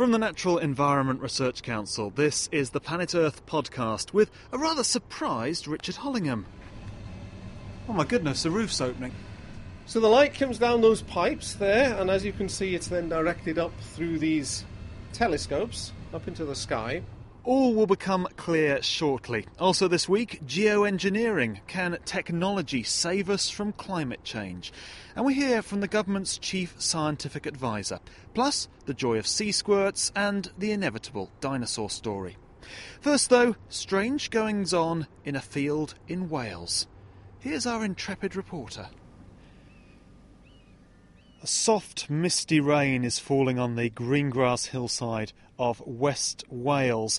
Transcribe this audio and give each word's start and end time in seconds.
From 0.00 0.12
the 0.12 0.18
Natural 0.18 0.56
Environment 0.56 1.20
Research 1.20 1.62
Council, 1.62 2.08
this 2.08 2.48
is 2.50 2.70
the 2.70 2.80
Planet 2.80 3.14
Earth 3.14 3.44
podcast 3.44 4.14
with 4.14 4.30
a 4.50 4.56
rather 4.56 4.82
surprised 4.82 5.68
Richard 5.68 5.96
Hollingham. 5.96 6.46
Oh 7.86 7.92
my 7.92 8.04
goodness, 8.04 8.42
the 8.42 8.50
roof's 8.50 8.80
opening. 8.80 9.12
So 9.84 10.00
the 10.00 10.08
light 10.08 10.32
comes 10.32 10.56
down 10.56 10.80
those 10.80 11.02
pipes 11.02 11.52
there, 11.52 11.94
and 12.00 12.10
as 12.10 12.24
you 12.24 12.32
can 12.32 12.48
see, 12.48 12.74
it's 12.74 12.86
then 12.86 13.10
directed 13.10 13.58
up 13.58 13.78
through 13.78 14.20
these 14.20 14.64
telescopes 15.12 15.92
up 16.14 16.26
into 16.26 16.46
the 16.46 16.56
sky. 16.56 17.02
All 17.42 17.74
will 17.74 17.86
become 17.86 18.28
clear 18.36 18.82
shortly. 18.82 19.46
Also, 19.58 19.88
this 19.88 20.06
week, 20.06 20.40
geoengineering. 20.46 21.60
Can 21.66 21.98
technology 22.04 22.82
save 22.82 23.30
us 23.30 23.48
from 23.48 23.72
climate 23.72 24.22
change? 24.24 24.72
And 25.16 25.24
we 25.24 25.32
hear 25.32 25.62
from 25.62 25.80
the 25.80 25.88
government's 25.88 26.36
chief 26.36 26.74
scientific 26.78 27.46
advisor. 27.46 28.00
Plus, 28.34 28.68
the 28.84 28.92
joy 28.92 29.16
of 29.16 29.26
sea 29.26 29.52
squirts 29.52 30.12
and 30.14 30.50
the 30.58 30.70
inevitable 30.70 31.30
dinosaur 31.40 31.88
story. 31.88 32.36
First, 33.00 33.30
though, 33.30 33.56
strange 33.70 34.28
goings 34.28 34.74
on 34.74 35.06
in 35.24 35.34
a 35.34 35.40
field 35.40 35.94
in 36.08 36.28
Wales. 36.28 36.86
Here's 37.38 37.64
our 37.64 37.82
intrepid 37.82 38.36
reporter. 38.36 38.88
A 41.42 41.46
soft, 41.46 42.10
misty 42.10 42.60
rain 42.60 43.02
is 43.02 43.18
falling 43.18 43.58
on 43.58 43.74
the 43.74 43.88
greengrass 43.88 44.66
hillside 44.66 45.32
of 45.58 45.80
West 45.86 46.44
Wales. 46.50 47.18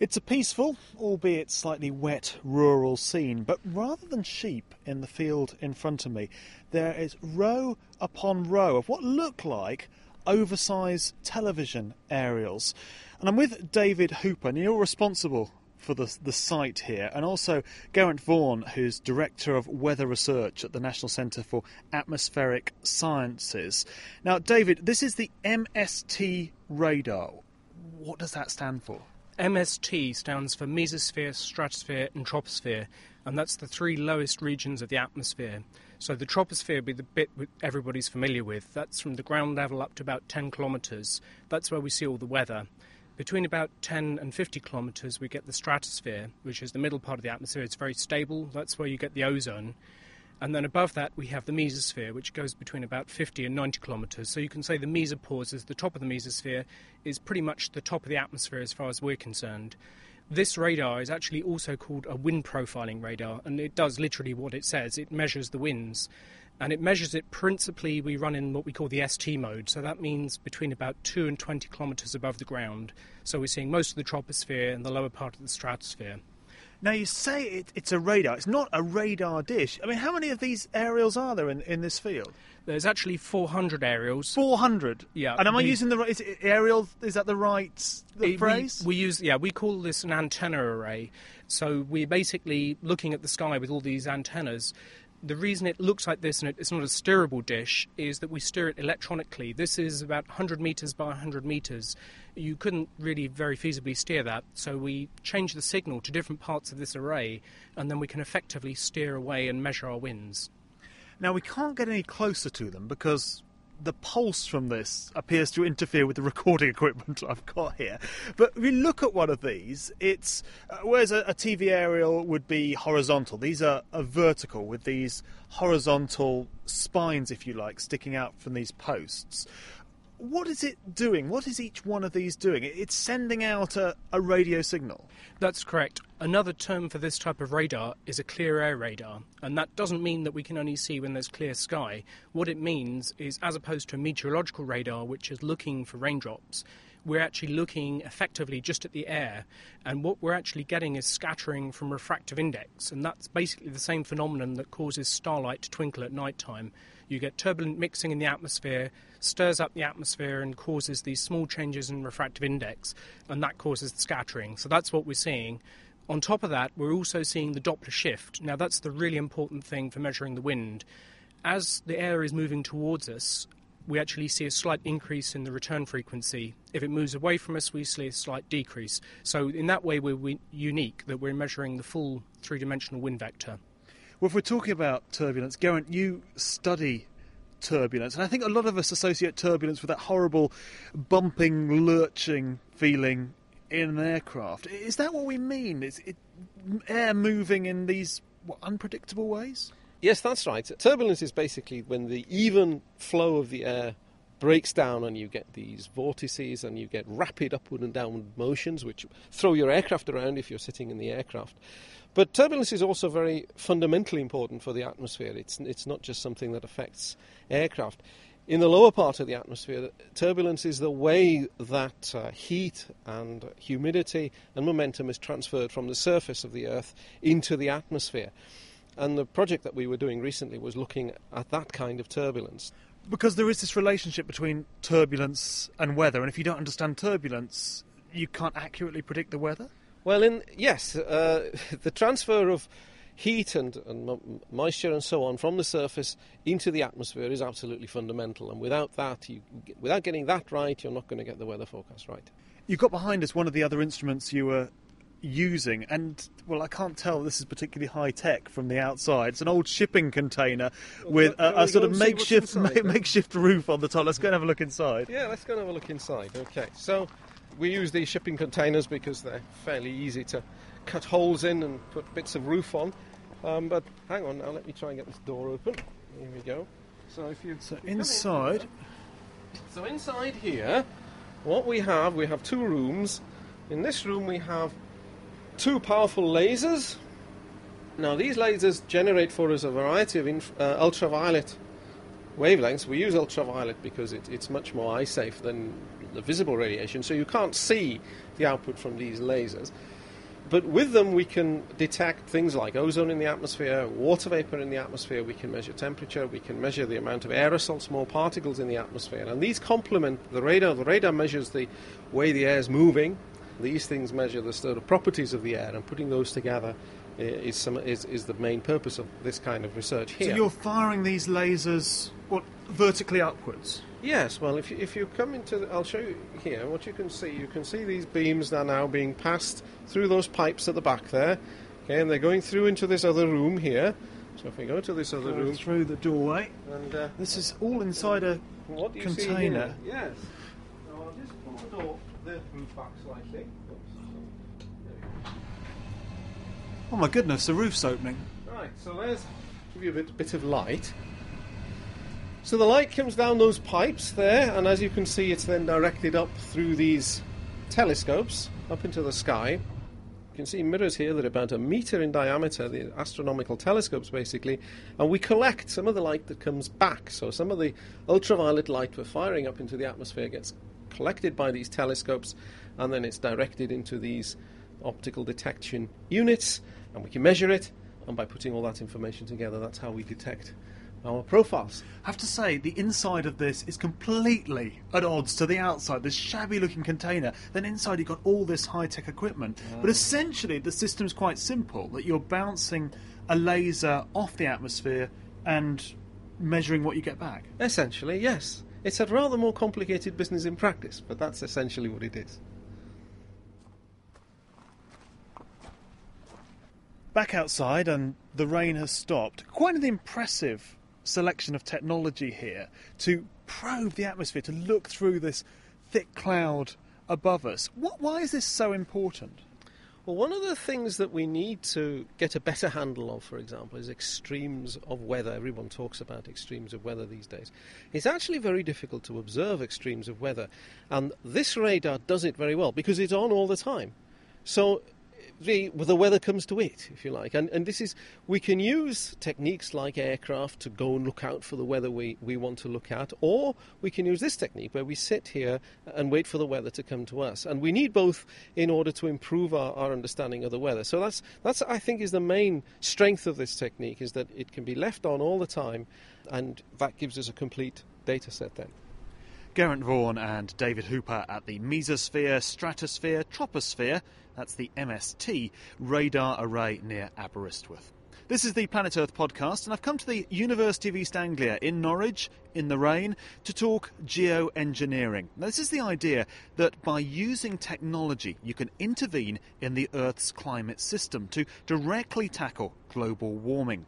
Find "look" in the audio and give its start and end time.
9.02-9.44, 118.72-119.02, 264.46-264.62, 265.72-265.90, 414.52-414.88, 441.04-441.22, 442.68-442.90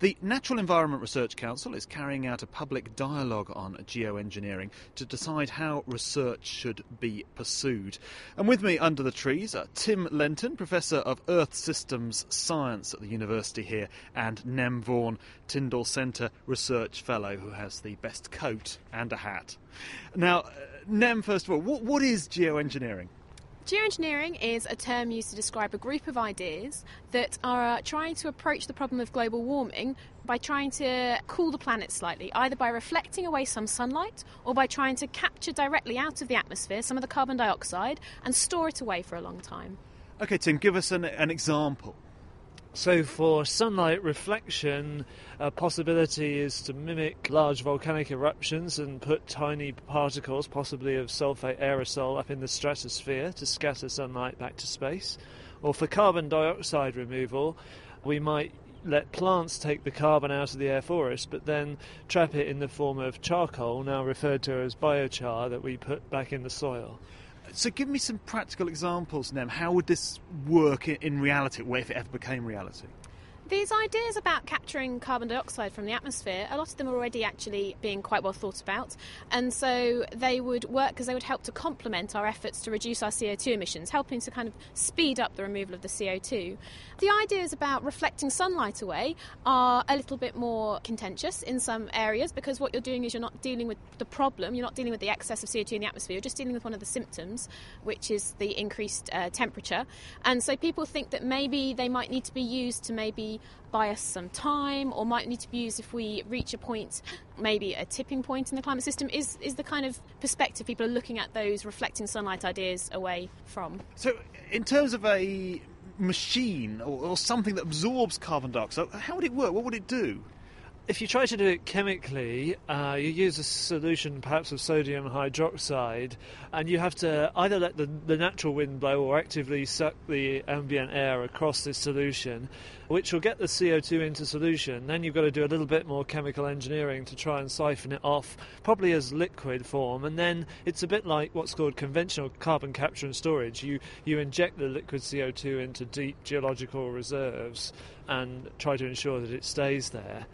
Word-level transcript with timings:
The 0.00 0.16
Natural 0.20 0.58
Environment 0.58 1.00
Research 1.00 1.36
Council 1.36 1.74
is 1.74 1.86
carrying 1.86 2.26
out 2.26 2.42
a 2.42 2.46
public 2.46 2.94
dialogue 2.96 3.50
on 3.54 3.76
geoengineering 3.86 4.70
to 4.96 5.04
decide 5.04 5.50
how 5.50 5.84
research 5.86 6.46
should 6.46 6.84
be 7.00 7.24
pursued. 7.34 7.98
And 8.36 8.46
with 8.46 8.62
me 8.62 8.78
under 8.78 9.02
the 9.02 9.10
trees 9.10 9.54
are 9.54 9.66
Tim 9.74 10.08
Lenton, 10.10 10.56
Professor 10.56 10.98
of 10.98 11.20
Earth 11.28 11.54
Systems 11.54 12.26
Science 12.28 12.94
at 12.94 13.00
the 13.00 13.08
university 13.08 13.62
here, 13.62 13.88
and 14.14 14.44
Nem 14.44 14.82
Vaughan, 14.82 15.18
Tyndall 15.48 15.84
Centre 15.84 16.30
Research 16.46 17.02
Fellow, 17.02 17.36
who 17.36 17.50
has 17.50 17.80
the 17.80 17.96
best 18.02 18.30
coat 18.30 18.78
and 18.92 19.12
a 19.12 19.16
hat. 19.16 19.56
Now, 20.14 20.40
uh, 20.40 20.50
Nem, 20.86 21.22
first 21.22 21.46
of 21.46 21.52
all, 21.52 21.60
what, 21.60 21.82
what 21.82 22.02
is 22.02 22.28
geoengineering? 22.28 23.08
Geoengineering 23.64 24.42
is 24.42 24.66
a 24.68 24.74
term 24.74 25.12
used 25.12 25.30
to 25.30 25.36
describe 25.36 25.72
a 25.72 25.78
group 25.78 26.08
of 26.08 26.18
ideas 26.18 26.84
that 27.12 27.38
are 27.44 27.80
trying 27.82 28.16
to 28.16 28.26
approach 28.26 28.66
the 28.66 28.72
problem 28.72 29.00
of 29.00 29.12
global 29.12 29.44
warming 29.44 29.94
by 30.24 30.36
trying 30.36 30.72
to 30.72 31.16
cool 31.28 31.52
the 31.52 31.58
planet 31.58 31.92
slightly, 31.92 32.32
either 32.34 32.56
by 32.56 32.68
reflecting 32.68 33.24
away 33.24 33.44
some 33.44 33.68
sunlight 33.68 34.24
or 34.44 34.52
by 34.52 34.66
trying 34.66 34.96
to 34.96 35.06
capture 35.06 35.52
directly 35.52 35.96
out 35.96 36.20
of 36.22 36.26
the 36.26 36.34
atmosphere 36.34 36.82
some 36.82 36.96
of 36.96 37.02
the 37.02 37.08
carbon 37.08 37.36
dioxide 37.36 38.00
and 38.24 38.34
store 38.34 38.68
it 38.68 38.80
away 38.80 39.00
for 39.00 39.14
a 39.14 39.20
long 39.20 39.40
time. 39.40 39.78
Okay, 40.20 40.38
Tim, 40.38 40.58
give 40.58 40.74
us 40.74 40.90
an, 40.90 41.04
an 41.04 41.30
example. 41.30 41.94
So, 42.74 43.02
for 43.02 43.44
sunlight 43.44 44.02
reflection, 44.02 45.04
a 45.38 45.50
possibility 45.50 46.38
is 46.38 46.62
to 46.62 46.72
mimic 46.72 47.28
large 47.28 47.62
volcanic 47.62 48.10
eruptions 48.10 48.78
and 48.78 49.00
put 49.00 49.26
tiny 49.26 49.72
particles, 49.72 50.48
possibly 50.48 50.96
of 50.96 51.08
sulfate 51.08 51.60
aerosol, 51.60 52.18
up 52.18 52.30
in 52.30 52.40
the 52.40 52.48
stratosphere 52.48 53.30
to 53.34 53.44
scatter 53.44 53.90
sunlight 53.90 54.38
back 54.38 54.56
to 54.56 54.66
space. 54.66 55.18
Or 55.60 55.74
for 55.74 55.86
carbon 55.86 56.30
dioxide 56.30 56.96
removal, 56.96 57.58
we 58.04 58.18
might 58.18 58.54
let 58.86 59.12
plants 59.12 59.58
take 59.58 59.84
the 59.84 59.90
carbon 59.90 60.30
out 60.30 60.54
of 60.54 60.58
the 60.58 60.70
air 60.70 60.80
for 60.80 61.12
us, 61.12 61.26
but 61.26 61.44
then 61.44 61.76
trap 62.08 62.34
it 62.34 62.48
in 62.48 62.58
the 62.58 62.68
form 62.68 62.98
of 62.98 63.20
charcoal, 63.20 63.82
now 63.82 64.02
referred 64.02 64.42
to 64.44 64.54
as 64.54 64.74
biochar, 64.74 65.50
that 65.50 65.62
we 65.62 65.76
put 65.76 66.08
back 66.08 66.32
in 66.32 66.42
the 66.42 66.48
soil. 66.50 66.98
So, 67.54 67.70
give 67.70 67.88
me 67.88 67.98
some 67.98 68.18
practical 68.18 68.66
examples, 68.68 69.32
Nem. 69.32 69.48
How 69.48 69.72
would 69.72 69.86
this 69.86 70.18
work 70.46 70.88
in, 70.88 70.96
in 71.02 71.20
reality, 71.20 71.62
if 71.62 71.90
it 71.90 71.96
ever 71.96 72.08
became 72.08 72.46
reality? 72.46 72.86
These 73.52 73.70
ideas 73.70 74.16
about 74.16 74.46
capturing 74.46 74.98
carbon 74.98 75.28
dioxide 75.28 75.74
from 75.74 75.84
the 75.84 75.92
atmosphere, 75.92 76.48
a 76.50 76.56
lot 76.56 76.70
of 76.70 76.78
them 76.78 76.88
are 76.88 76.94
already 76.94 77.22
actually 77.22 77.76
being 77.82 78.00
quite 78.00 78.22
well 78.22 78.32
thought 78.32 78.62
about. 78.62 78.96
And 79.30 79.52
so 79.52 80.06
they 80.16 80.40
would 80.40 80.64
work 80.64 80.88
because 80.88 81.06
they 81.06 81.12
would 81.12 81.22
help 81.22 81.42
to 81.42 81.52
complement 81.52 82.16
our 82.16 82.26
efforts 82.26 82.62
to 82.62 82.70
reduce 82.70 83.02
our 83.02 83.10
CO2 83.10 83.52
emissions, 83.52 83.90
helping 83.90 84.20
to 84.20 84.30
kind 84.30 84.48
of 84.48 84.54
speed 84.72 85.20
up 85.20 85.36
the 85.36 85.42
removal 85.42 85.74
of 85.74 85.82
the 85.82 85.88
CO2. 85.88 86.56
The 87.00 87.10
ideas 87.22 87.52
about 87.52 87.84
reflecting 87.84 88.30
sunlight 88.30 88.80
away 88.80 89.16
are 89.44 89.84
a 89.86 89.96
little 89.96 90.16
bit 90.16 90.34
more 90.34 90.80
contentious 90.80 91.42
in 91.42 91.60
some 91.60 91.90
areas 91.92 92.32
because 92.32 92.58
what 92.58 92.72
you're 92.72 92.80
doing 92.80 93.04
is 93.04 93.12
you're 93.12 93.20
not 93.20 93.42
dealing 93.42 93.68
with 93.68 93.76
the 93.98 94.06
problem, 94.06 94.54
you're 94.54 94.64
not 94.64 94.76
dealing 94.76 94.92
with 94.92 95.00
the 95.00 95.10
excess 95.10 95.42
of 95.42 95.50
CO2 95.50 95.72
in 95.72 95.82
the 95.82 95.86
atmosphere, 95.86 96.14
you're 96.14 96.22
just 96.22 96.38
dealing 96.38 96.54
with 96.54 96.64
one 96.64 96.72
of 96.72 96.80
the 96.80 96.86
symptoms, 96.86 97.50
which 97.84 98.10
is 98.10 98.32
the 98.38 98.58
increased 98.58 99.10
uh, 99.12 99.28
temperature. 99.28 99.84
And 100.24 100.42
so 100.42 100.56
people 100.56 100.86
think 100.86 101.10
that 101.10 101.22
maybe 101.22 101.74
they 101.74 101.90
might 101.90 102.10
need 102.10 102.24
to 102.24 102.32
be 102.32 102.40
used 102.40 102.84
to 102.84 102.94
maybe 102.94 103.40
buy 103.70 103.88
us 103.88 104.00
some 104.00 104.28
time 104.28 104.92
or 104.92 105.06
might 105.06 105.26
need 105.26 105.40
to 105.40 105.50
be 105.50 105.58
used 105.58 105.80
if 105.80 105.92
we 105.92 106.22
reach 106.28 106.52
a 106.54 106.58
point, 106.58 107.02
maybe 107.38 107.74
a 107.74 107.84
tipping 107.84 108.22
point 108.22 108.52
in 108.52 108.56
the 108.56 108.62
climate 108.62 108.84
system, 108.84 109.08
is, 109.08 109.38
is 109.40 109.54
the 109.54 109.64
kind 109.64 109.86
of 109.86 109.98
perspective 110.20 110.66
people 110.66 110.86
are 110.86 110.90
looking 110.90 111.18
at 111.18 111.32
those 111.32 111.64
reflecting 111.64 112.06
sunlight 112.06 112.44
ideas 112.44 112.90
away 112.92 113.30
from. 113.46 113.80
So, 113.96 114.12
in 114.50 114.64
terms 114.64 114.92
of 114.92 115.04
a 115.06 115.60
machine 115.98 116.80
or, 116.82 117.06
or 117.06 117.16
something 117.16 117.54
that 117.54 117.62
absorbs 117.62 118.18
carbon 118.18 118.52
dioxide, 118.52 118.88
how 118.90 119.16
would 119.16 119.24
it 119.24 119.32
work? 119.32 119.52
What 119.52 119.64
would 119.64 119.74
it 119.74 119.86
do? 119.86 120.22
If 120.88 121.00
you 121.00 121.06
try 121.06 121.24
to 121.24 121.36
do 121.36 121.46
it 121.46 121.64
chemically, 121.64 122.56
uh, 122.68 122.96
you 122.98 123.08
use 123.08 123.38
a 123.38 123.44
solution 123.44 124.20
perhaps 124.20 124.50
of 124.50 124.60
sodium 124.60 125.08
hydroxide, 125.08 126.16
and 126.52 126.68
you 126.68 126.76
have 126.76 126.96
to 126.96 127.30
either 127.36 127.60
let 127.60 127.76
the, 127.76 127.88
the, 128.06 128.16
natural 128.16 128.52
wind 128.52 128.80
blow 128.80 129.04
or 129.04 129.16
actively 129.16 129.64
suck 129.64 129.94
the 130.08 130.42
ambient 130.48 130.90
air 130.92 131.22
across 131.22 131.62
this 131.62 131.78
solution, 131.78 132.48
which 132.88 133.12
will 133.12 133.20
get 133.20 133.38
the 133.38 133.44
CO2 133.44 134.04
into 134.04 134.26
solution. 134.26 134.88
Then 134.88 135.04
you've 135.04 135.14
got 135.14 135.20
to 135.20 135.30
do 135.30 135.44
a 135.44 135.46
little 135.46 135.66
bit 135.66 135.86
more 135.86 136.04
chemical 136.04 136.46
engineering 136.46 137.04
to 137.06 137.14
try 137.16 137.38
and 137.38 137.48
siphon 137.50 137.92
it 137.92 138.00
off, 138.02 138.36
probably 138.64 138.90
as 138.90 139.12
liquid 139.12 139.64
form, 139.64 140.04
and 140.04 140.18
then 140.18 140.46
it's 140.66 140.82
a 140.82 140.88
bit 140.88 141.06
like 141.06 141.32
what's 141.32 141.54
called 141.54 141.76
conventional 141.76 142.30
carbon 142.40 142.72
capture 142.72 143.06
and 143.06 143.14
storage. 143.14 143.62
You, 143.62 143.78
you 144.04 144.18
inject 144.18 144.58
the 144.58 144.66
liquid 144.66 145.02
CO2 145.02 145.62
into 145.62 145.84
deep 145.84 146.16
geological 146.24 146.90
reserves 146.90 147.72
and 148.08 148.50
try 148.58 148.76
to 148.76 148.84
ensure 148.84 149.20
that 149.20 149.30
it 149.30 149.44
stays 149.44 149.90
there. 149.90 150.26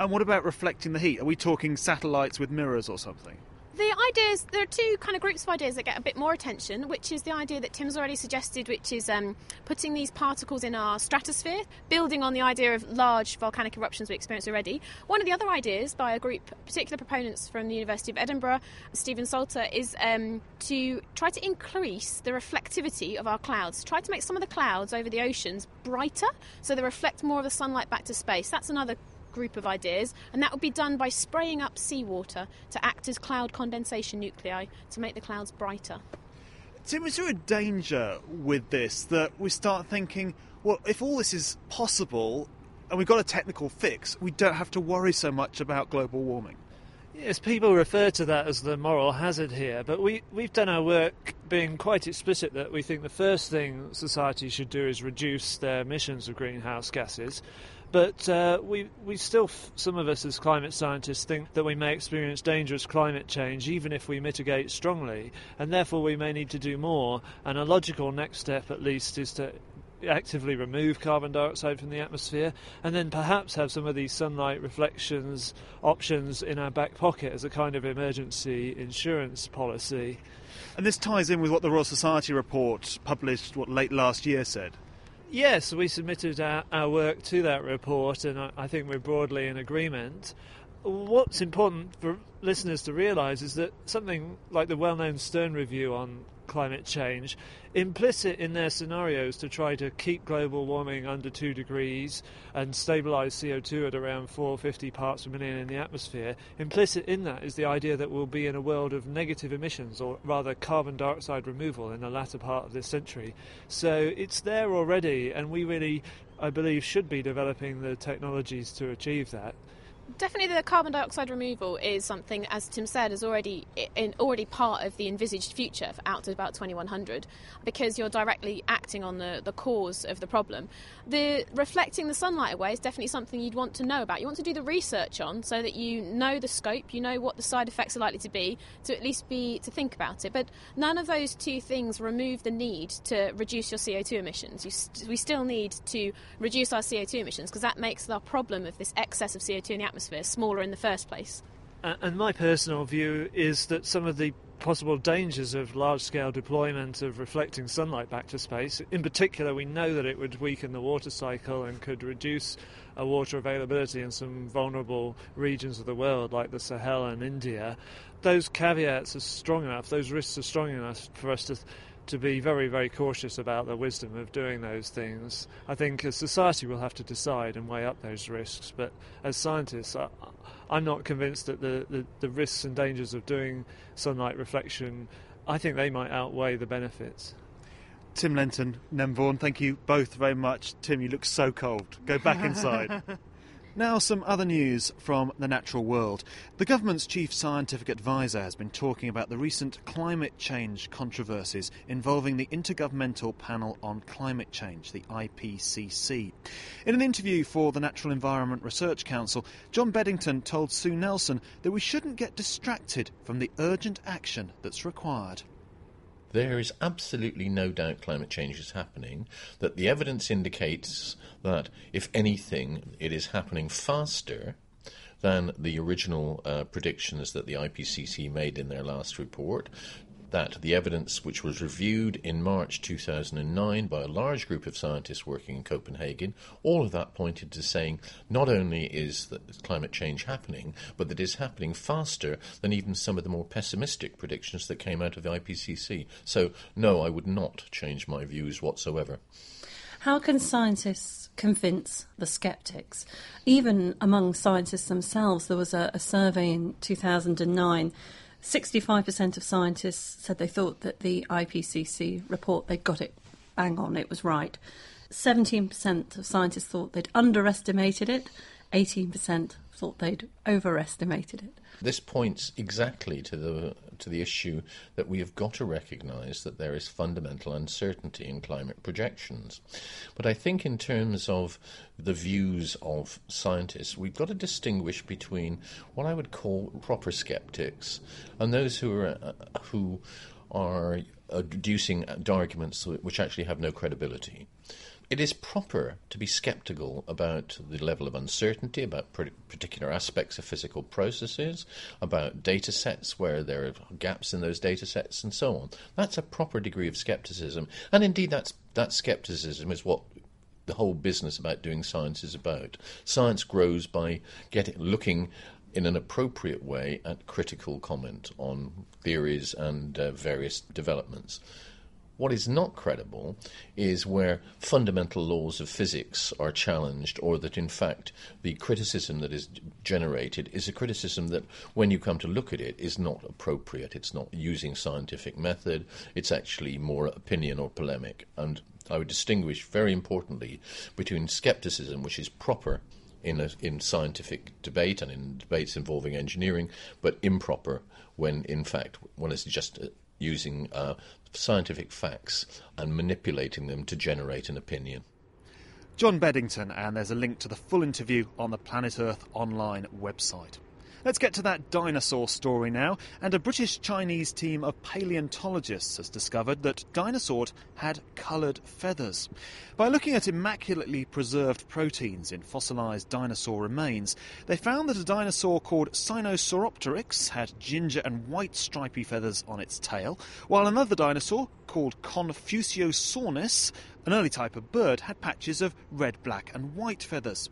And 0.00 0.10
what 0.10 0.22
about 0.22 0.44
reflecting 0.44 0.92
the 0.92 0.98
heat? 1.00 1.20
Are 1.20 1.24
we 1.24 1.34
talking 1.34 1.76
satellites 1.76 2.38
with 2.38 2.50
mirrors 2.50 2.88
or 2.88 2.98
something? 2.98 3.36
The 3.74 3.94
ideas, 4.10 4.44
there 4.50 4.62
are 4.62 4.66
two 4.66 4.96
kind 4.98 5.14
of 5.14 5.22
groups 5.22 5.44
of 5.44 5.50
ideas 5.50 5.76
that 5.76 5.84
get 5.84 5.96
a 5.96 6.00
bit 6.00 6.16
more 6.16 6.32
attention, 6.32 6.88
which 6.88 7.12
is 7.12 7.22
the 7.22 7.32
idea 7.32 7.60
that 7.60 7.72
Tim's 7.72 7.96
already 7.96 8.16
suggested, 8.16 8.66
which 8.66 8.92
is 8.92 9.08
um, 9.08 9.36
putting 9.66 9.94
these 9.94 10.10
particles 10.10 10.64
in 10.64 10.74
our 10.74 10.98
stratosphere, 10.98 11.62
building 11.88 12.24
on 12.24 12.32
the 12.32 12.40
idea 12.40 12.74
of 12.74 12.82
large 12.90 13.38
volcanic 13.38 13.76
eruptions 13.76 14.08
we 14.08 14.16
experience 14.16 14.48
already. 14.48 14.80
One 15.06 15.20
of 15.20 15.26
the 15.26 15.32
other 15.32 15.48
ideas 15.48 15.94
by 15.94 16.12
a 16.14 16.18
group, 16.18 16.42
particular 16.66 16.96
proponents 16.96 17.48
from 17.48 17.68
the 17.68 17.74
University 17.76 18.10
of 18.10 18.18
Edinburgh, 18.18 18.60
Stephen 18.94 19.26
Salter, 19.26 19.66
is 19.72 19.94
um, 20.00 20.40
to 20.60 21.00
try 21.14 21.30
to 21.30 21.44
increase 21.44 22.18
the 22.20 22.32
reflectivity 22.32 23.16
of 23.16 23.28
our 23.28 23.38
clouds, 23.38 23.84
try 23.84 24.00
to 24.00 24.10
make 24.10 24.22
some 24.22 24.36
of 24.36 24.40
the 24.40 24.48
clouds 24.48 24.92
over 24.92 25.08
the 25.08 25.20
oceans 25.20 25.68
brighter 25.84 26.28
so 26.62 26.74
they 26.74 26.82
reflect 26.82 27.22
more 27.22 27.38
of 27.38 27.44
the 27.44 27.50
sunlight 27.50 27.88
back 27.90 28.04
to 28.06 28.14
space. 28.14 28.50
That's 28.50 28.70
another 28.70 28.96
group 29.32 29.56
of 29.56 29.66
ideas, 29.66 30.14
and 30.32 30.42
that 30.42 30.52
would 30.52 30.60
be 30.60 30.70
done 30.70 30.96
by 30.96 31.08
spraying 31.08 31.60
up 31.60 31.78
seawater 31.78 32.46
to 32.70 32.84
act 32.84 33.08
as 33.08 33.18
cloud 33.18 33.52
condensation 33.52 34.20
nuclei 34.20 34.66
to 34.90 35.00
make 35.00 35.14
the 35.14 35.20
clouds 35.20 35.50
brighter. 35.50 35.98
Tim, 36.86 37.04
is 37.04 37.16
there 37.16 37.28
a 37.28 37.34
danger 37.34 38.18
with 38.28 38.70
this 38.70 39.04
that 39.04 39.38
we 39.38 39.50
start 39.50 39.86
thinking, 39.86 40.34
well, 40.62 40.78
if 40.86 41.02
all 41.02 41.18
this 41.18 41.34
is 41.34 41.58
possible 41.68 42.48
and 42.88 42.96
we've 42.96 43.06
got 43.06 43.20
a 43.20 43.24
technical 43.24 43.68
fix, 43.68 44.18
we 44.20 44.30
don't 44.30 44.54
have 44.54 44.70
to 44.70 44.80
worry 44.80 45.12
so 45.12 45.30
much 45.30 45.60
about 45.60 45.90
global 45.90 46.22
warming? 46.22 46.56
Yes, 47.14 47.40
people 47.40 47.74
refer 47.74 48.10
to 48.12 48.26
that 48.26 48.46
as 48.46 48.62
the 48.62 48.76
moral 48.76 49.10
hazard 49.10 49.50
here, 49.50 49.82
but 49.82 50.00
we, 50.00 50.22
we've 50.30 50.52
done 50.52 50.68
our 50.68 50.82
work 50.82 51.34
being 51.48 51.76
quite 51.76 52.06
explicit 52.06 52.54
that 52.54 52.70
we 52.70 52.80
think 52.80 53.02
the 53.02 53.08
first 53.08 53.50
thing 53.50 53.88
society 53.92 54.48
should 54.48 54.70
do 54.70 54.86
is 54.86 55.02
reduce 55.02 55.58
their 55.58 55.80
emissions 55.80 56.28
of 56.28 56.36
greenhouse 56.36 56.92
gases. 56.92 57.42
But 57.90 58.28
uh, 58.28 58.58
we, 58.62 58.90
we 59.04 59.16
still, 59.16 59.48
some 59.76 59.96
of 59.96 60.08
us 60.08 60.26
as 60.26 60.38
climate 60.38 60.74
scientists, 60.74 61.24
think 61.24 61.54
that 61.54 61.64
we 61.64 61.74
may 61.74 61.94
experience 61.94 62.42
dangerous 62.42 62.84
climate 62.84 63.28
change 63.28 63.68
even 63.68 63.92
if 63.92 64.08
we 64.08 64.20
mitigate 64.20 64.70
strongly, 64.70 65.32
and 65.58 65.72
therefore 65.72 66.02
we 66.02 66.16
may 66.16 66.32
need 66.32 66.50
to 66.50 66.58
do 66.58 66.76
more. 66.76 67.22
And 67.44 67.56
a 67.56 67.64
logical 67.64 68.12
next 68.12 68.38
step, 68.38 68.70
at 68.70 68.82
least, 68.82 69.16
is 69.16 69.32
to 69.34 69.52
actively 70.06 70.54
remove 70.54 71.00
carbon 71.00 71.32
dioxide 71.32 71.80
from 71.80 71.90
the 71.90 71.98
atmosphere 71.98 72.52
and 72.84 72.94
then 72.94 73.10
perhaps 73.10 73.54
have 73.56 73.72
some 73.72 73.86
of 73.86 73.94
these 73.94 74.12
sunlight 74.12 74.62
reflections 74.62 75.54
options 75.82 76.42
in 76.42 76.58
our 76.58 76.70
back 76.70 76.94
pocket 76.94 77.32
as 77.32 77.44
a 77.44 77.50
kind 77.50 77.74
of 77.74 77.84
emergency 77.84 78.76
insurance 78.78 79.48
policy. 79.48 80.18
And 80.76 80.86
this 80.86 80.96
ties 80.96 81.30
in 81.30 81.40
with 81.40 81.50
what 81.50 81.62
the 81.62 81.70
Royal 81.70 81.84
Society 81.84 82.32
report 82.32 82.98
published 83.04 83.56
what 83.56 83.68
late 83.68 83.92
last 83.92 84.26
year 84.26 84.44
said. 84.44 84.72
Yes, 85.30 85.74
we 85.74 85.88
submitted 85.88 86.40
our, 86.40 86.64
our 86.72 86.88
work 86.88 87.22
to 87.24 87.42
that 87.42 87.62
report, 87.62 88.24
and 88.24 88.38
I, 88.38 88.50
I 88.56 88.66
think 88.66 88.88
we're 88.88 88.98
broadly 88.98 89.46
in 89.46 89.58
agreement. 89.58 90.34
What's 90.82 91.42
important 91.42 91.94
for 92.00 92.18
listeners 92.40 92.82
to 92.84 92.94
realise 92.94 93.42
is 93.42 93.54
that 93.56 93.72
something 93.84 94.38
like 94.50 94.68
the 94.68 94.76
well 94.76 94.96
known 94.96 95.18
Stern 95.18 95.52
Review 95.52 95.94
on 95.94 96.24
climate 96.48 96.84
change, 96.84 97.38
implicit 97.74 98.40
in 98.40 98.54
their 98.54 98.70
scenarios 98.70 99.36
to 99.36 99.48
try 99.48 99.76
to 99.76 99.90
keep 99.90 100.24
global 100.24 100.66
warming 100.66 101.06
under 101.06 101.30
2 101.30 101.54
degrees 101.54 102.22
and 102.54 102.72
stabilise 102.72 103.32
CO2 103.36 103.86
at 103.86 103.94
around 103.94 104.28
450 104.28 104.90
parts 104.90 105.24
per 105.24 105.30
million 105.30 105.58
in 105.58 105.68
the 105.68 105.76
atmosphere, 105.76 106.34
implicit 106.58 107.04
in 107.04 107.22
that 107.24 107.44
is 107.44 107.54
the 107.54 107.64
idea 107.64 107.96
that 107.96 108.10
we'll 108.10 108.26
be 108.26 108.46
in 108.46 108.56
a 108.56 108.60
world 108.60 108.92
of 108.92 109.06
negative 109.06 109.52
emissions, 109.52 110.00
or 110.00 110.18
rather 110.24 110.54
carbon 110.56 110.96
dioxide 110.96 111.46
removal, 111.46 111.92
in 111.92 112.00
the 112.00 112.10
latter 112.10 112.38
part 112.38 112.64
of 112.64 112.72
this 112.72 112.88
century. 112.88 113.34
So 113.68 114.10
it's 114.16 114.40
there 114.40 114.74
already, 114.74 115.32
and 115.32 115.50
we 115.50 115.64
really, 115.64 116.02
I 116.40 116.50
believe, 116.50 116.82
should 116.82 117.08
be 117.08 117.22
developing 117.22 117.82
the 117.82 117.94
technologies 117.94 118.72
to 118.72 118.90
achieve 118.90 119.30
that 119.30 119.54
definitely 120.16 120.54
the 120.54 120.62
carbon 120.62 120.92
dioxide 120.92 121.28
removal 121.28 121.76
is 121.76 122.04
something, 122.04 122.46
as 122.46 122.68
Tim 122.68 122.86
said, 122.86 123.12
is 123.12 123.22
already 123.22 123.66
in, 123.94 124.14
already 124.18 124.46
part 124.46 124.84
of 124.84 124.96
the 124.96 125.08
envisaged 125.08 125.52
future 125.52 125.92
out 126.06 126.24
to 126.24 126.32
about 126.32 126.54
2100, 126.54 127.26
because 127.64 127.98
you're 127.98 128.08
directly 128.08 128.64
acting 128.68 129.04
on 129.04 129.18
the, 129.18 129.42
the 129.44 129.52
cause 129.52 130.04
of 130.04 130.20
the 130.20 130.26
problem. 130.26 130.68
The 131.06 131.44
reflecting 131.54 132.08
the 132.08 132.14
sunlight 132.14 132.54
away 132.54 132.72
is 132.72 132.80
definitely 132.80 133.08
something 133.08 133.40
you'd 133.40 133.54
want 133.54 133.74
to 133.74 133.84
know 133.84 134.02
about. 134.02 134.20
You 134.20 134.26
want 134.26 134.38
to 134.38 134.42
do 134.42 134.54
the 134.54 134.62
research 134.62 135.20
on 135.20 135.42
so 135.42 135.60
that 135.60 135.74
you 135.74 136.00
know 136.00 136.38
the 136.38 136.48
scope, 136.48 136.94
you 136.94 137.00
know 137.00 137.20
what 137.20 137.36
the 137.36 137.42
side 137.42 137.68
effects 137.68 137.96
are 137.96 138.00
likely 138.00 138.18
to 138.20 138.30
be, 138.30 138.56
to 138.84 138.96
at 138.96 139.02
least 139.02 139.28
be 139.28 139.58
to 139.60 139.70
think 139.70 139.94
about 139.94 140.24
it. 140.24 140.32
But 140.32 140.48
none 140.76 140.96
of 140.96 141.06
those 141.06 141.34
two 141.34 141.60
things 141.60 142.00
remove 142.00 142.44
the 142.44 142.50
need 142.50 142.90
to 143.04 143.32
reduce 143.36 143.70
your 143.70 143.78
CO2 143.78 144.18
emissions. 144.18 144.66
St- 144.68 145.08
we 145.08 145.16
still 145.16 145.44
need 145.44 145.72
to 145.86 146.12
reduce 146.38 146.72
our 146.72 146.80
CO2 146.80 147.20
emissions 147.20 147.50
because 147.50 147.62
that 147.62 147.78
makes 147.78 148.06
the 148.06 148.20
problem 148.20 148.64
of 148.64 148.78
this 148.78 148.94
excess 148.96 149.34
of 149.34 149.42
CO2 149.42 149.70
in 149.70 149.78
the 149.78 149.84
atmosphere 149.84 149.97
atmosphere 149.98 150.22
smaller 150.22 150.62
in 150.62 150.70
the 150.70 150.76
first 150.76 151.08
place. 151.08 151.42
And 151.82 152.16
my 152.16 152.30
personal 152.30 152.84
view 152.84 153.28
is 153.34 153.66
that 153.66 153.84
some 153.84 154.06
of 154.06 154.16
the 154.16 154.32
possible 154.60 154.96
dangers 154.96 155.54
of 155.54 155.74
large 155.74 156.02
scale 156.02 156.30
deployment 156.30 157.02
of 157.02 157.18
reflecting 157.18 157.66
sunlight 157.66 158.08
back 158.08 158.28
to 158.28 158.38
space, 158.38 158.80
in 158.92 159.02
particular, 159.02 159.54
we 159.54 159.64
know 159.64 159.94
that 159.94 160.06
it 160.06 160.16
would 160.16 160.40
weaken 160.40 160.72
the 160.72 160.80
water 160.80 161.10
cycle 161.10 161.64
and 161.64 161.80
could 161.80 162.04
reduce 162.04 162.56
uh, 162.98 163.04
water 163.04 163.38
availability 163.38 164.00
in 164.00 164.10
some 164.12 164.48
vulnerable 164.48 165.16
regions 165.34 165.80
of 165.80 165.86
the 165.86 165.94
world, 165.94 166.32
like 166.32 166.52
the 166.52 166.60
Sahel 166.60 167.06
and 167.06 167.22
India. 167.22 167.76
Those 168.22 168.48
caveats 168.48 169.16
are 169.16 169.20
strong 169.20 169.64
enough, 169.64 169.88
those 169.88 170.12
risks 170.12 170.38
are 170.38 170.42
strong 170.42 170.70
enough 170.70 171.08
for 171.14 171.30
us 171.30 171.44
to 171.44 171.56
to 172.08 172.18
be 172.18 172.40
very, 172.40 172.68
very 172.68 172.88
cautious 172.88 173.38
about 173.38 173.66
the 173.66 173.76
wisdom 173.76 174.16
of 174.16 174.32
doing 174.32 174.60
those 174.60 174.88
things. 174.88 175.46
I 175.66 175.74
think 175.74 176.04
as 176.04 176.16
society 176.16 176.66
we'll 176.66 176.78
have 176.78 176.94
to 176.94 177.04
decide 177.04 177.56
and 177.56 177.68
weigh 177.68 177.84
up 177.84 178.00
those 178.02 178.28
risks, 178.28 178.72
but 178.76 178.92
as 179.24 179.36
scientists, 179.36 179.94
I, 179.94 180.08
am 180.70 180.84
not 180.84 181.04
convinced 181.04 181.46
that 181.46 181.60
the, 181.60 181.86
the, 181.88 182.06
the, 182.20 182.30
risks 182.30 182.64
and 182.64 182.74
dangers 182.74 183.14
of 183.14 183.26
doing 183.26 183.64
sunlight 183.94 184.36
reflection, 184.36 185.08
I 185.46 185.58
think 185.58 185.76
they 185.76 185.90
might 185.90 186.10
outweigh 186.10 186.56
the 186.56 186.66
benefits. 186.66 187.34
Tim 188.14 188.34
Lenton, 188.34 188.78
Nem 188.90 189.14
Vaughan, 189.14 189.38
thank 189.38 189.60
you 189.60 189.78
both 189.86 190.14
very 190.14 190.34
much. 190.34 190.74
Tim, 190.82 191.00
you 191.00 191.08
look 191.08 191.24
so 191.24 191.52
cold. 191.52 191.98
Go 192.06 192.18
back 192.18 192.42
inside. 192.44 193.02
Now, 193.78 193.98
some 194.00 194.24
other 194.26 194.44
news 194.44 194.92
from 194.98 195.30
the 195.38 195.46
natural 195.46 195.84
world. 195.84 196.24
The 196.56 196.64
government's 196.64 197.06
chief 197.06 197.32
scientific 197.32 197.88
advisor 197.88 198.42
has 198.42 198.56
been 198.56 198.70
talking 198.70 199.08
about 199.08 199.28
the 199.28 199.38
recent 199.38 199.78
climate 199.84 200.36
change 200.36 200.90
controversies 200.90 201.70
involving 201.86 202.36
the 202.36 202.48
Intergovernmental 202.50 203.38
Panel 203.38 203.78
on 203.80 204.00
Climate 204.00 204.50
Change, 204.50 204.90
the 204.90 205.04
IPCC. 205.08 206.32
In 206.86 206.94
an 206.96 207.00
interview 207.00 207.44
for 207.44 207.70
the 207.70 207.78
Natural 207.78 208.12
Environment 208.12 208.64
Research 208.64 209.04
Council, 209.04 209.46
John 209.70 209.92
Beddington 209.92 210.42
told 210.42 210.72
Sue 210.72 210.96
Nelson 210.96 211.40
that 211.62 211.70
we 211.70 211.78
shouldn't 211.78 212.16
get 212.16 212.34
distracted 212.34 213.12
from 213.22 213.38
the 213.38 213.52
urgent 213.60 214.00
action 214.04 214.50
that's 214.60 214.84
required. 214.84 215.44
There 216.32 216.58
is 216.58 216.72
absolutely 216.80 217.48
no 217.48 217.70
doubt 217.70 218.02
climate 218.02 218.30
change 218.30 218.58
is 218.58 218.72
happening, 218.72 219.26
that 219.60 219.76
the 219.76 219.88
evidence 219.88 220.30
indicates 220.30 221.16
that, 221.42 221.70
if 221.92 222.08
anything, 222.12 222.96
it 222.98 223.12
is 223.12 223.28
happening 223.28 223.68
faster 223.68 224.56
than 225.20 225.52
the 225.58 225.78
original 225.78 226.40
uh, 226.44 226.64
predictions 226.64 227.32
that 227.32 227.46
the 227.46 227.54
IPCC 227.54 228.30
made 228.30 228.58
in 228.58 228.68
their 228.68 228.82
last 228.82 229.18
report 229.18 229.68
that 230.30 230.58
the 230.60 230.74
evidence, 230.74 231.24
which 231.24 231.42
was 231.42 231.62
reviewed 231.62 232.16
in 232.16 232.42
March 232.42 232.80
2009 232.82 233.86
by 233.86 234.02
a 234.02 234.08
large 234.08 234.46
group 234.46 234.66
of 234.66 234.76
scientists 234.76 235.26
working 235.26 235.56
in 235.56 235.62
Copenhagen, 235.62 236.34
all 236.62 236.84
of 236.84 236.92
that 236.92 237.14
pointed 237.14 237.50
to 237.52 237.62
saying 237.62 238.00
not 238.28 238.48
only 238.48 238.84
is 238.86 239.28
climate 239.62 239.92
change 239.92 240.24
happening, 240.24 240.74
but 240.96 241.08
that 241.08 241.20
it 241.20 241.22
is 241.22 241.36
happening 241.36 241.72
faster 241.74 242.38
than 242.60 242.72
even 242.72 242.94
some 242.94 243.18
of 243.18 243.24
the 243.24 243.30
more 243.30 243.44
pessimistic 243.44 244.18
predictions 244.18 244.66
that 244.66 244.76
came 244.76 245.02
out 245.02 245.16
of 245.16 245.22
the 245.22 245.30
IPCC. 245.30 246.06
So, 246.24 246.50
no, 246.76 247.00
I 247.00 247.08
would 247.08 247.26
not 247.26 247.64
change 247.70 248.08
my 248.08 248.24
views 248.24 248.62
whatsoever. 248.62 249.18
How 250.00 250.20
can 250.20 250.38
scientists 250.38 251.28
convince 251.36 252.06
the 252.16 252.26
skeptics? 252.26 253.04
Even 253.44 253.96
among 254.00 254.34
scientists 254.34 254.86
themselves, 254.86 255.48
there 255.48 255.56
was 255.56 255.74
a, 255.74 255.90
a 255.92 255.98
survey 255.98 256.52
in 256.52 256.76
2009 256.80 257.92
65% 258.42 259.36
of 259.36 259.42
scientists 259.42 260.24
said 260.24 260.38
they 260.38 260.46
thought 260.46 260.80
that 260.80 261.00
the 261.00 261.26
IPCC 261.28 262.22
report, 262.28 262.66
they 262.66 262.76
got 262.76 263.00
it 263.00 263.14
bang 263.58 263.76
on, 263.76 263.96
it 263.96 264.08
was 264.08 264.22
right. 264.22 264.56
17% 265.10 266.16
of 266.16 266.24
scientists 266.24 266.66
thought 266.66 266.92
they'd 266.92 267.08
underestimated 267.12 268.08
it, 268.08 268.30
18% 268.72 269.56
thought 269.74 269.98
they'd 269.98 270.28
overestimated 270.46 271.42
it. 271.42 271.58
This 271.82 271.98
points 271.98 272.52
exactly 272.56 273.20
to 273.22 273.36
the 273.36 273.74
to 274.00 274.10
the 274.10 274.20
issue 274.20 274.62
that 274.96 275.08
we 275.08 275.18
have 275.18 275.34
got 275.34 275.54
to 275.54 275.64
recognise 275.64 276.44
that 276.44 276.58
there 276.58 276.74
is 276.74 276.88
fundamental 276.88 277.52
uncertainty 277.52 278.26
in 278.26 278.40
climate 278.40 278.82
projections. 278.82 279.60
But 280.14 280.26
I 280.26 280.34
think 280.34 280.64
in 280.64 280.78
terms 280.78 281.28
of 281.28 281.58
the 281.98 282.12
views 282.12 282.76
of 282.82 283.20
scientists, 283.28 283.96
we've 283.96 284.14
got 284.14 284.28
to 284.28 284.34
distinguish 284.34 285.02
between 285.02 285.58
what 285.94 286.06
I 286.06 286.14
would 286.14 286.30
call 286.30 286.68
proper 286.82 287.10
skeptics 287.10 288.00
and 288.38 288.52
those 288.52 288.78
who 288.78 288.92
are 288.92 289.18
uh, 289.22 289.32
who 289.62 290.00
are 290.50 291.00
adducing 291.30 292.28
arguments 292.30 292.86
which 292.86 293.20
actually 293.20 293.44
have 293.44 293.60
no 293.60 293.70
credibility 293.70 294.46
it 295.10 295.20
is 295.20 295.32
proper 295.32 295.96
to 296.10 296.18
be 296.18 296.26
sceptical 296.26 297.02
about 297.08 297.58
the 297.70 297.82
level 297.82 298.06
of 298.06 298.14
uncertainty, 298.14 298.82
about 298.82 299.12
particular 299.12 299.90
aspects 299.90 300.38
of 300.38 300.44
physical 300.44 300.82
processes, 300.82 301.64
about 302.02 302.42
data 302.42 302.72
sets 302.72 303.18
where 303.18 303.42
there 303.42 303.64
are 303.64 303.72
gaps 303.98 304.34
in 304.34 304.42
those 304.42 304.60
data 304.60 304.84
sets, 304.84 305.24
and 305.24 305.32
so 305.32 305.56
on. 305.56 305.70
That's 305.96 306.18
a 306.18 306.22
proper 306.22 306.60
degree 306.60 306.88
of 306.88 306.96
skepticism. 306.96 307.68
And 307.90 308.04
indeed, 308.04 308.30
that's, 308.30 308.52
that 308.74 308.92
skepticism 308.92 309.72
is 309.72 309.84
what 309.84 310.02
the 310.66 310.74
whole 310.74 310.94
business 310.94 311.38
about 311.38 311.62
doing 311.62 311.82
science 311.82 312.22
is 312.22 312.34
about. 312.34 312.76
Science 313.06 313.44
grows 313.44 313.86
by 313.86 314.20
getting, 314.50 314.78
looking 314.78 315.30
in 315.72 315.86
an 315.86 315.96
appropriate 315.96 316.62
way 316.62 317.00
at 317.06 317.26
critical 317.26 317.80
comment 317.80 318.30
on 318.36 318.84
theories 319.02 319.54
and 319.54 319.98
uh, 319.98 320.10
various 320.10 320.60
developments. 320.60 321.40
What 322.18 322.32
is 322.32 322.48
not 322.48 322.74
credible 322.74 323.36
is 323.76 324.04
where 324.04 324.42
fundamental 324.58 325.24
laws 325.24 325.60
of 325.60 325.68
physics 325.68 326.32
are 326.40 326.50
challenged, 326.50 327.20
or 327.22 327.38
that 327.38 327.56
in 327.56 327.68
fact 327.68 328.10
the 328.42 328.54
criticism 328.54 329.20
that 329.20 329.32
is 329.32 329.48
generated 329.84 330.50
is 330.52 330.66
a 330.66 330.72
criticism 330.72 331.28
that, 331.28 331.44
when 331.74 331.92
you 331.92 332.00
come 332.00 332.18
to 332.18 332.26
look 332.26 332.52
at 332.52 332.60
it, 332.60 332.74
is 332.76 332.98
not 332.98 333.22
appropriate. 333.22 333.94
It's 333.94 334.12
not 334.12 334.34
using 334.34 334.74
scientific 334.74 335.38
method, 335.38 335.86
it's 336.16 336.32
actually 336.32 336.76
more 336.76 337.06
opinion 337.06 337.60
or 337.60 337.70
polemic. 337.70 338.26
And 338.36 338.60
I 338.90 338.98
would 338.98 339.06
distinguish 339.06 339.62
very 339.62 339.92
importantly 339.92 340.60
between 340.96 341.28
skepticism, 341.28 342.02
which 342.02 342.18
is 342.18 342.28
proper 342.28 342.80
in, 343.22 343.40
a, 343.40 343.50
in 343.60 343.78
scientific 343.78 344.60
debate 344.62 345.02
and 345.02 345.12
in 345.12 345.38
debates 345.38 345.76
involving 345.76 346.16
engineering, 346.16 346.68
but 347.00 347.18
improper 347.22 347.82
when, 348.16 348.42
in 348.44 348.64
fact, 348.64 348.98
one 349.14 349.30
is 349.30 349.44
just 349.44 349.78
using 350.18 350.68
uh, 350.72 350.94
scientific 351.32 351.92
facts 351.92 352.46
and 352.76 352.96
manipulating 352.96 353.66
them 353.66 353.84
to 353.84 353.96
generate 353.96 354.48
an 354.48 354.56
opinion. 354.56 355.04
John 355.96 356.20
Beddington, 356.20 356.70
and 356.76 356.96
there's 356.96 357.10
a 357.10 357.16
link 357.16 357.40
to 357.40 357.48
the 357.48 357.56
full 357.56 357.82
interview 357.82 358.26
on 358.38 358.50
the 358.50 358.58
Planet 358.58 359.00
Earth 359.00 359.24
online 359.34 359.86
website. 360.00 360.58
Let's 361.08 361.18
get 361.18 361.32
to 361.32 361.42
that 361.44 361.70
dinosaur 361.70 362.28
story 362.28 362.70
now. 362.70 362.98
And 363.22 363.32
a 363.32 363.38
British 363.38 363.80
Chinese 363.80 364.30
team 364.30 364.62
of 364.62 364.82
paleontologists 364.82 365.96
has 365.96 366.10
discovered 366.10 366.62
that 366.64 366.84
dinosaurs 366.92 367.54
had 367.76 368.00
coloured 368.14 368.60
feathers. 368.66 369.30
By 369.78 369.88
looking 369.88 370.14
at 370.14 370.28
immaculately 370.28 371.06
preserved 371.06 371.66
proteins 371.66 372.30
in 372.30 372.42
fossilised 372.42 373.08
dinosaur 373.08 373.62
remains, 373.62 374.16
they 374.44 374.58
found 374.58 374.90
that 374.90 374.98
a 374.98 375.04
dinosaur 375.04 375.62
called 375.62 375.92
Sinosauropteryx 375.92 377.30
had 377.30 377.58
ginger 377.58 378.02
and 378.04 378.28
white 378.28 378.54
stripy 378.54 379.02
feathers 379.02 379.44
on 379.48 379.60
its 379.60 379.78
tail, 379.78 380.18
while 380.46 380.66
another 380.66 380.94
dinosaur 380.94 381.48
called 381.66 382.02
Confuciusornis, 382.02 383.72
an 384.04 384.12
early 384.12 384.28
type 384.28 384.56
of 384.56 384.70
bird, 384.72 385.00
had 385.00 385.22
patches 385.22 385.62
of 385.62 385.74
red, 385.90 386.22
black, 386.22 386.50
and 386.52 386.76
white 386.76 387.02
feathers. 387.02 387.48